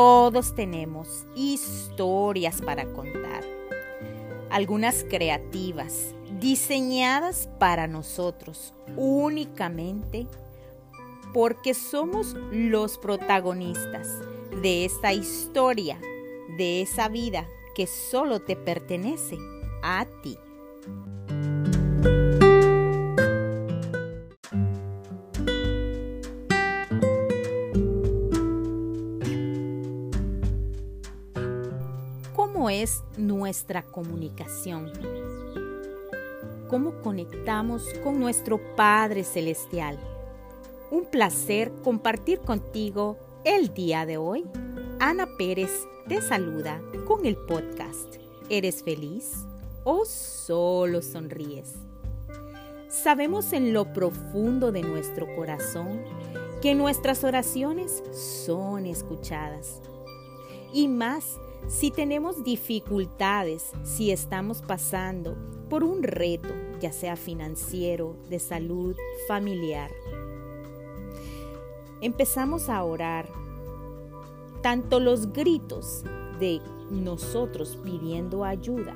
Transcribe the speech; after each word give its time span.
Todos 0.00 0.54
tenemos 0.54 1.26
historias 1.34 2.62
para 2.62 2.84
contar. 2.92 3.42
Algunas 4.48 5.02
creativas, 5.02 6.14
diseñadas 6.38 7.48
para 7.58 7.88
nosotros 7.88 8.74
únicamente 8.96 10.28
porque 11.34 11.74
somos 11.74 12.36
los 12.52 12.96
protagonistas 12.96 14.20
de 14.62 14.84
esta 14.84 15.12
historia, 15.12 15.98
de 16.56 16.80
esa 16.82 17.08
vida 17.08 17.48
que 17.74 17.88
solo 17.88 18.38
te 18.38 18.54
pertenece 18.54 19.36
a 19.82 20.06
ti. 20.22 20.38
¿Cómo 32.58 32.70
es 32.70 33.04
nuestra 33.16 33.84
comunicación? 33.84 34.90
¿Cómo 36.68 37.00
conectamos 37.02 37.84
con 38.02 38.18
nuestro 38.18 38.58
Padre 38.74 39.22
Celestial? 39.22 39.96
Un 40.90 41.04
placer 41.04 41.70
compartir 41.84 42.40
contigo 42.40 43.16
el 43.44 43.72
día 43.74 44.06
de 44.06 44.16
hoy. 44.16 44.44
Ana 44.98 45.28
Pérez 45.38 45.70
te 46.08 46.20
saluda 46.20 46.82
con 47.06 47.26
el 47.26 47.36
podcast. 47.36 48.16
¿Eres 48.48 48.82
feliz 48.82 49.46
o 49.84 50.04
solo 50.04 51.00
sonríes? 51.00 51.74
Sabemos 52.88 53.52
en 53.52 53.72
lo 53.72 53.92
profundo 53.92 54.72
de 54.72 54.82
nuestro 54.82 55.32
corazón 55.36 56.02
que 56.60 56.74
nuestras 56.74 57.22
oraciones 57.22 58.02
son 58.12 58.84
escuchadas. 58.84 59.80
Y 60.72 60.88
más 60.88 61.38
si 61.66 61.90
tenemos 61.90 62.44
dificultades, 62.44 63.72
si 63.82 64.10
estamos 64.10 64.62
pasando 64.62 65.36
por 65.68 65.84
un 65.84 66.02
reto, 66.02 66.48
ya 66.80 66.92
sea 66.92 67.16
financiero, 67.16 68.16
de 68.30 68.38
salud, 68.38 68.96
familiar 69.26 69.90
empezamos 72.00 72.68
a 72.68 72.82
orar, 72.84 73.28
tanto 74.62 75.00
los 75.00 75.32
gritos 75.32 76.04
de 76.38 76.60
nosotros 76.90 77.78
pidiendo 77.82 78.44
ayuda 78.44 78.94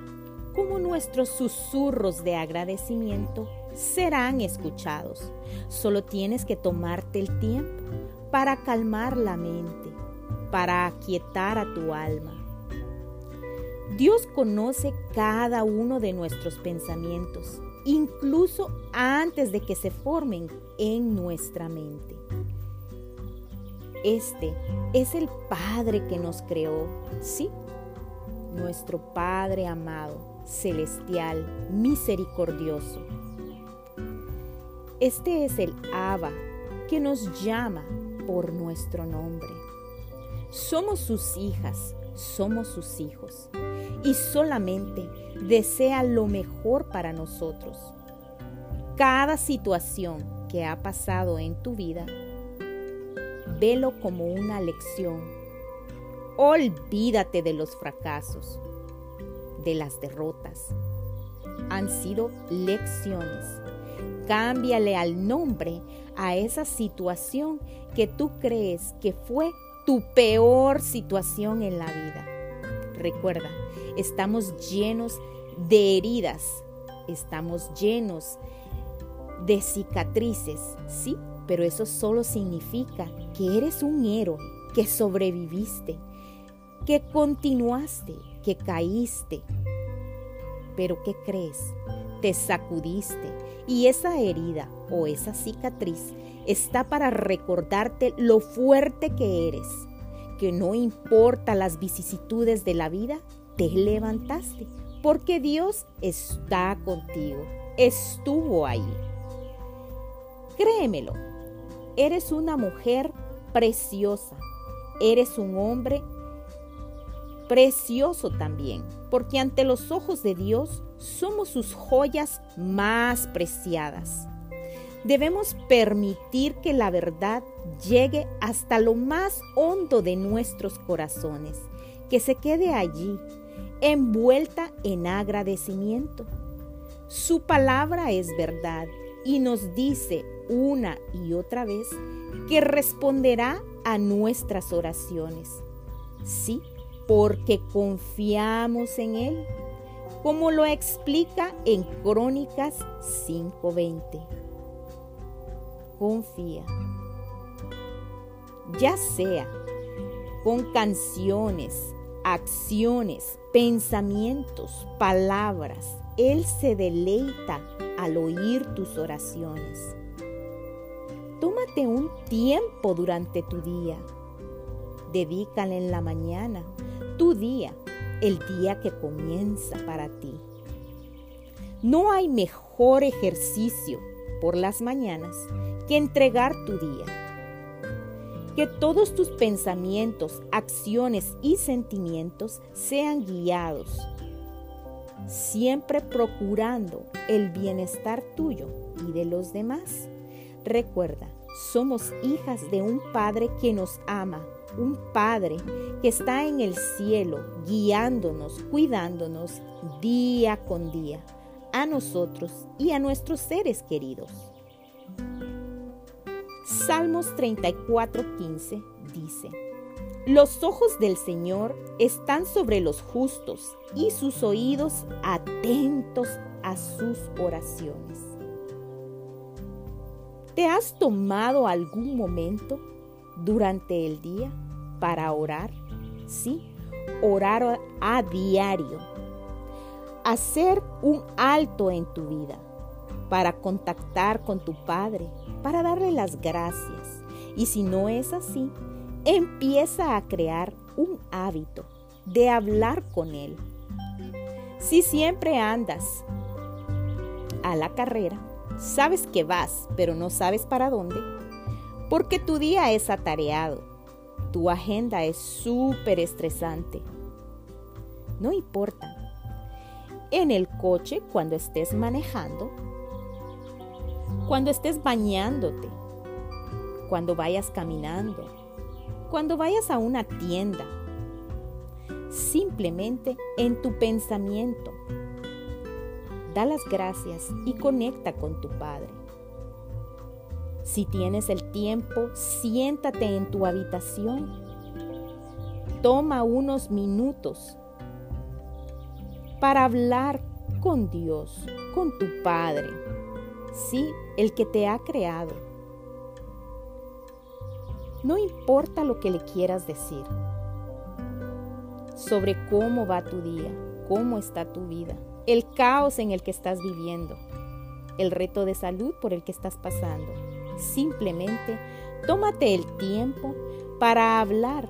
como 0.54 0.78
nuestros 0.78 1.28
susurros 1.30 2.24
de 2.24 2.36
agradecimiento 2.36 3.48
serán 3.74 4.40
escuchados. 4.40 5.32
Solo 5.68 6.04
tienes 6.04 6.44
que 6.44 6.56
tomarte 6.56 7.20
el 7.20 7.38
tiempo 7.40 7.82
para 8.30 8.62
calmar 8.62 9.16
la 9.16 9.36
mente, 9.36 9.90
para 10.50 10.86
aquietar 10.86 11.58
a 11.58 11.72
tu 11.72 11.94
alma. 11.94 12.41
Dios 13.96 14.26
conoce 14.34 14.94
cada 15.14 15.64
uno 15.64 16.00
de 16.00 16.14
nuestros 16.14 16.54
pensamientos, 16.54 17.60
incluso 17.84 18.70
antes 18.92 19.52
de 19.52 19.60
que 19.60 19.74
se 19.74 19.90
formen 19.90 20.48
en 20.78 21.14
nuestra 21.14 21.68
mente. 21.68 22.16
Este 24.02 24.54
es 24.94 25.14
el 25.14 25.28
Padre 25.50 26.06
que 26.08 26.18
nos 26.18 26.40
creó, 26.40 26.86
¿sí? 27.20 27.50
Nuestro 28.54 29.12
Padre 29.12 29.66
amado, 29.66 30.16
celestial, 30.46 31.68
misericordioso. 31.70 33.00
Este 35.00 35.44
es 35.44 35.58
el 35.58 35.74
Abba 35.92 36.32
que 36.88 36.98
nos 36.98 37.44
llama 37.44 37.84
por 38.26 38.54
nuestro 38.54 39.04
nombre. 39.04 39.50
Somos 40.50 40.98
sus 40.98 41.36
hijas, 41.36 41.94
somos 42.14 42.68
sus 42.68 42.98
hijos 42.98 43.50
y 44.04 44.14
solamente 44.14 45.08
desea 45.40 46.02
lo 46.02 46.26
mejor 46.26 46.88
para 46.90 47.12
nosotros. 47.12 47.76
Cada 48.96 49.36
situación 49.36 50.24
que 50.48 50.64
ha 50.64 50.82
pasado 50.82 51.38
en 51.38 51.54
tu 51.62 51.74
vida 51.74 52.06
Velo 53.62 53.92
como 54.00 54.26
una 54.26 54.60
lección. 54.60 55.20
Olvídate 56.36 57.42
de 57.42 57.52
los 57.52 57.76
fracasos, 57.76 58.58
de 59.64 59.76
las 59.76 60.00
derrotas. 60.00 60.66
Han 61.70 61.88
sido 61.88 62.32
lecciones. 62.50 63.44
Cámbiale 64.26 64.96
al 64.96 65.28
nombre 65.28 65.80
a 66.16 66.34
esa 66.34 66.64
situación 66.64 67.60
que 67.94 68.08
tú 68.08 68.32
crees 68.40 68.94
que 69.00 69.12
fue 69.12 69.52
tu 69.86 70.02
peor 70.12 70.80
situación 70.80 71.62
en 71.62 71.78
la 71.78 71.86
vida. 71.86 72.26
Recuerda, 72.94 73.48
estamos 73.96 74.70
llenos 74.70 75.18
de 75.68 75.96
heridas, 75.96 76.42
estamos 77.08 77.72
llenos 77.74 78.38
de 79.46 79.60
cicatrices, 79.60 80.60
¿sí? 80.88 81.16
pero 81.46 81.64
eso 81.64 81.86
solo 81.86 82.24
significa 82.24 83.10
que 83.36 83.58
eres 83.58 83.82
un 83.82 84.04
héroe, 84.04 84.38
que 84.74 84.86
sobreviviste, 84.86 85.98
que 86.86 87.02
continuaste, 87.12 88.14
que 88.42 88.56
caíste. 88.56 89.42
Pero 90.76 91.02
¿qué 91.02 91.14
crees? 91.24 91.58
Te 92.20 92.32
sacudiste 92.32 93.30
y 93.66 93.86
esa 93.86 94.18
herida 94.18 94.68
o 94.90 95.06
esa 95.06 95.34
cicatriz 95.34 96.14
está 96.46 96.88
para 96.88 97.10
recordarte 97.10 98.14
lo 98.16 98.40
fuerte 98.40 99.10
que 99.10 99.48
eres, 99.48 99.66
que 100.38 100.52
no 100.52 100.74
importa 100.74 101.54
las 101.54 101.78
vicisitudes 101.78 102.64
de 102.64 102.74
la 102.74 102.88
vida, 102.88 103.20
te 103.56 103.68
levantaste, 103.68 104.66
porque 105.02 105.40
Dios 105.40 105.86
está 106.00 106.78
contigo, 106.84 107.44
estuvo 107.76 108.66
ahí. 108.66 108.84
Créemelo, 110.56 111.14
Eres 111.96 112.32
una 112.32 112.56
mujer 112.56 113.12
preciosa. 113.52 114.36
Eres 115.00 115.36
un 115.36 115.58
hombre 115.58 116.02
precioso 117.48 118.30
también, 118.30 118.82
porque 119.10 119.38
ante 119.38 119.64
los 119.64 119.90
ojos 119.90 120.22
de 120.22 120.34
Dios 120.34 120.82
somos 120.96 121.50
sus 121.50 121.74
joyas 121.74 122.40
más 122.56 123.26
preciadas. 123.26 124.26
Debemos 125.04 125.54
permitir 125.68 126.54
que 126.62 126.72
la 126.72 126.90
verdad 126.90 127.42
llegue 127.86 128.26
hasta 128.40 128.78
lo 128.78 128.94
más 128.94 129.42
hondo 129.54 130.00
de 130.00 130.16
nuestros 130.16 130.78
corazones, 130.78 131.60
que 132.08 132.20
se 132.20 132.36
quede 132.36 132.72
allí, 132.72 133.18
envuelta 133.82 134.70
en 134.84 135.06
agradecimiento. 135.06 136.24
Su 137.08 137.42
palabra 137.42 138.12
es 138.12 138.28
verdad 138.38 138.86
y 139.24 139.40
nos 139.40 139.74
dice 139.74 140.24
una 140.48 140.98
y 141.12 141.34
otra 141.34 141.64
vez 141.64 141.88
que 142.48 142.60
responderá 142.60 143.60
a 143.84 143.98
nuestras 143.98 144.72
oraciones. 144.72 145.50
Sí, 146.24 146.62
porque 147.08 147.60
confiamos 147.72 148.98
en 148.98 149.16
Él, 149.16 149.46
como 150.22 150.50
lo 150.50 150.64
explica 150.64 151.52
en 151.64 151.82
Crónicas 152.02 152.76
5:20. 153.26 154.20
Confía. 155.98 156.64
Ya 158.78 158.96
sea 158.96 159.48
con 160.44 160.72
canciones, 160.72 161.92
acciones, 162.24 163.38
pensamientos, 163.52 164.86
palabras, 164.98 165.96
Él 166.16 166.44
se 166.44 166.76
deleita 166.76 167.60
al 167.98 168.16
oír 168.16 168.66
tus 168.74 168.96
oraciones. 168.98 169.96
Tómate 171.40 171.86
un 171.86 172.10
tiempo 172.28 172.94
durante 172.94 173.42
tu 173.42 173.60
día. 173.60 173.98
Dedícale 175.12 175.76
en 175.76 175.90
la 175.90 176.00
mañana 176.00 176.62
tu 177.18 177.34
día, 177.34 177.74
el 178.20 178.38
día 178.46 178.80
que 178.80 178.90
comienza 178.90 179.76
para 179.84 180.08
ti. 180.20 180.40
No 181.82 182.12
hay 182.12 182.28
mejor 182.28 183.02
ejercicio 183.02 183.98
por 184.40 184.56
las 184.56 184.80
mañanas 184.82 185.36
que 185.88 185.96
entregar 185.96 186.54
tu 186.64 186.78
día. 186.78 187.21
Que 188.56 188.66
todos 188.66 189.14
tus 189.14 189.28
pensamientos, 189.28 190.42
acciones 190.52 191.36
y 191.42 191.56
sentimientos 191.56 192.60
sean 192.74 193.24
guiados 193.24 193.98
siempre 195.28 196.00
procurando 196.00 197.04
el 197.28 197.50
bienestar 197.50 198.22
tuyo 198.36 198.68
y 199.06 199.12
de 199.12 199.24
los 199.24 199.52
demás. 199.52 200.08
Recuerda, 200.64 201.28
somos 201.72 202.12
hijas 202.22 202.70
de 202.70 202.82
un 202.82 203.00
Padre 203.12 203.50
que 203.60 203.72
nos 203.72 204.00
ama, 204.06 204.40
un 204.78 204.98
Padre 205.12 205.56
que 206.00 206.08
está 206.08 206.46
en 206.46 206.60
el 206.60 206.74
cielo 206.76 207.40
guiándonos, 207.66 208.60
cuidándonos 208.70 209.60
día 210.00 210.58
con 210.64 210.92
día, 210.92 211.20
a 211.72 211.86
nosotros 211.86 212.52
y 212.78 212.92
a 212.92 212.98
nuestros 212.98 213.40
seres 213.40 213.82
queridos. 213.82 214.30
Salmos 216.64 217.34
34:15 217.36 218.84
dice, 219.12 219.50
Los 220.26 220.62
ojos 220.62 220.98
del 221.00 221.16
Señor 221.16 221.74
están 221.98 222.46
sobre 222.46 222.80
los 222.80 223.02
justos 223.02 223.76
y 223.96 224.12
sus 224.12 224.44
oídos 224.44 225.04
atentos 225.24 226.28
a 226.62 226.76
sus 226.76 227.18
oraciones. 227.42 228.20
¿Te 230.54 230.66
has 230.66 230.96
tomado 230.98 231.66
algún 231.66 232.16
momento 232.16 232.78
durante 233.44 234.06
el 234.06 234.22
día 234.22 234.52
para 235.00 235.32
orar? 235.32 235.72
Sí, 236.26 236.62
orar 237.22 237.80
a 238.00 238.22
diario. 238.22 238.98
Hacer 240.24 240.80
un 241.02 241.24
alto 241.36 241.90
en 241.90 242.04
tu 242.14 242.28
vida 242.28 242.56
para 243.32 243.54
contactar 243.54 244.42
con 244.42 244.62
tu 244.62 244.74
Padre, 244.84 245.26
para 245.62 245.82
darle 245.82 246.12
las 246.12 246.38
gracias. 246.42 247.22
Y 247.56 247.64
si 247.64 247.82
no 247.82 248.10
es 248.10 248.34
así, 248.34 248.70
empieza 249.24 250.18
a 250.18 250.20
crear 250.28 250.74
un 250.98 251.18
hábito 251.30 251.86
de 252.26 252.50
hablar 252.50 253.02
con 253.14 253.34
Él. 253.34 253.56
Si 254.80 255.00
siempre 255.00 255.58
andas 255.58 256.22
a 257.62 257.74
la 257.74 257.94
carrera, 257.94 258.38
sabes 258.78 259.26
que 259.28 259.44
vas, 259.44 259.88
pero 259.96 260.14
no 260.14 260.28
sabes 260.28 260.66
para 260.66 260.90
dónde, 260.90 261.16
porque 262.10 262.38
tu 262.38 262.58
día 262.58 262.92
es 262.92 263.08
atareado, 263.08 263.82
tu 264.52 264.68
agenda 264.68 265.24
es 265.24 265.38
súper 265.38 266.20
estresante. 266.20 267.00
No 268.40 268.52
importa. 268.52 269.16
En 270.30 270.50
el 270.50 270.68
coche, 270.68 271.22
cuando 271.32 271.56
estés 271.56 271.94
manejando, 271.94 272.91
cuando 274.48 274.70
estés 274.70 275.02
bañándote, 275.02 275.88
cuando 277.08 277.34
vayas 277.34 277.70
caminando, 277.70 278.44
cuando 279.30 279.56
vayas 279.56 279.90
a 279.90 279.98
una 279.98 280.24
tienda, 280.24 280.84
simplemente 282.30 283.36
en 283.56 283.80
tu 283.80 283.98
pensamiento. 283.98 284.90
Da 286.54 286.66
las 286.66 286.82
gracias 286.90 287.48
y 287.64 287.74
conecta 287.74 288.34
con 288.34 288.60
tu 288.60 288.68
Padre. 288.68 289.08
Si 290.82 291.04
tienes 291.06 291.48
el 291.48 291.70
tiempo, 291.70 292.28
siéntate 292.34 293.36
en 293.36 293.50
tu 293.50 293.64
habitación. 293.64 294.60
Toma 296.02 296.42
unos 296.42 296.90
minutos 296.90 297.76
para 299.60 299.84
hablar 299.84 300.40
con 300.80 301.08
Dios, 301.10 301.64
con 301.94 302.18
tu 302.18 302.26
Padre, 302.42 302.90
sí, 303.72 304.10
el 304.36 304.54
que 304.54 304.66
te 304.66 304.86
ha 304.86 304.98
creado 304.98 305.72
no 308.22 308.38
importa 308.38 309.02
lo 309.02 309.18
que 309.18 309.30
le 309.30 309.40
quieras 309.40 309.86
decir 309.86 310.24
sobre 312.14 312.56
cómo 312.68 313.04
va 313.04 313.24
tu 313.24 313.40
día, 313.40 313.70
cómo 314.08 314.38
está 314.38 314.64
tu 314.64 314.86
vida, 314.86 315.16
el 315.46 315.68
caos 315.74 316.20
en 316.20 316.30
el 316.30 316.42
que 316.42 316.52
estás 316.52 316.78
viviendo, 316.80 317.36
el 318.18 318.30
reto 318.30 318.64
de 318.64 318.74
salud 318.74 319.12
por 319.20 319.32
el 319.32 319.42
que 319.42 319.50
estás 319.50 319.76
pasando. 319.76 320.32
Simplemente 320.78 321.78
tómate 322.26 322.74
el 322.74 322.86
tiempo 322.96 323.56
para 323.98 324.40
hablar, 324.40 324.88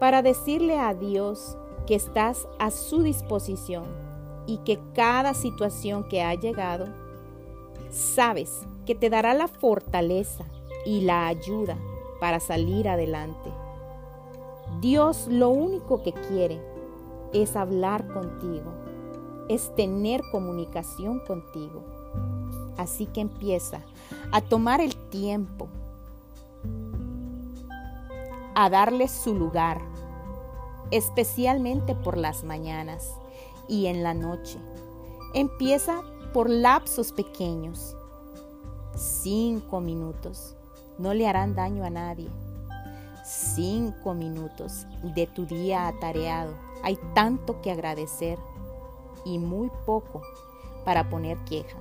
para 0.00 0.22
decirle 0.22 0.78
a 0.78 0.94
Dios 0.94 1.58
que 1.86 1.96
estás 1.96 2.48
a 2.58 2.70
su 2.70 3.02
disposición 3.02 3.84
y 4.46 4.58
que 4.58 4.78
cada 4.94 5.34
situación 5.34 6.08
que 6.08 6.22
ha 6.22 6.34
llegado, 6.34 6.86
sabes 7.90 8.60
que 8.86 8.94
te 8.94 9.10
dará 9.10 9.34
la 9.34 9.48
fortaleza 9.48 10.44
y 10.84 11.02
la 11.02 11.26
ayuda 11.26 11.76
para 12.20 12.40
salir 12.40 12.88
adelante. 12.88 13.50
Dios 14.80 15.26
lo 15.28 15.50
único 15.50 16.02
que 16.02 16.12
quiere 16.12 16.60
es 17.32 17.56
hablar 17.56 18.06
contigo, 18.08 18.72
es 19.48 19.74
tener 19.74 20.22
comunicación 20.30 21.20
contigo. 21.20 21.84
Así 22.76 23.06
que 23.06 23.20
empieza 23.20 23.80
a 24.30 24.40
tomar 24.40 24.80
el 24.80 24.94
tiempo, 24.96 25.68
a 28.54 28.70
darle 28.70 29.08
su 29.08 29.34
lugar, 29.34 29.80
especialmente 30.90 31.94
por 31.94 32.16
las 32.16 32.44
mañanas 32.44 33.12
y 33.68 33.86
en 33.86 34.02
la 34.02 34.14
noche. 34.14 34.58
Empieza 35.34 36.02
por 36.32 36.50
lapsos 36.50 37.12
pequeños, 37.12 37.96
cinco 38.94 39.80
minutos 39.80 40.54
no 40.98 41.14
le 41.14 41.28
harán 41.28 41.54
daño 41.54 41.84
a 41.84 41.90
nadie. 41.90 42.28
Cinco 43.24 44.14
minutos 44.14 44.86
de 45.14 45.26
tu 45.26 45.46
día 45.46 45.86
atareado. 45.86 46.52
Hay 46.82 46.98
tanto 47.14 47.60
que 47.60 47.70
agradecer 47.70 48.38
y 49.24 49.38
muy 49.38 49.70
poco 49.86 50.22
para 50.84 51.08
poner 51.08 51.38
queja. 51.44 51.78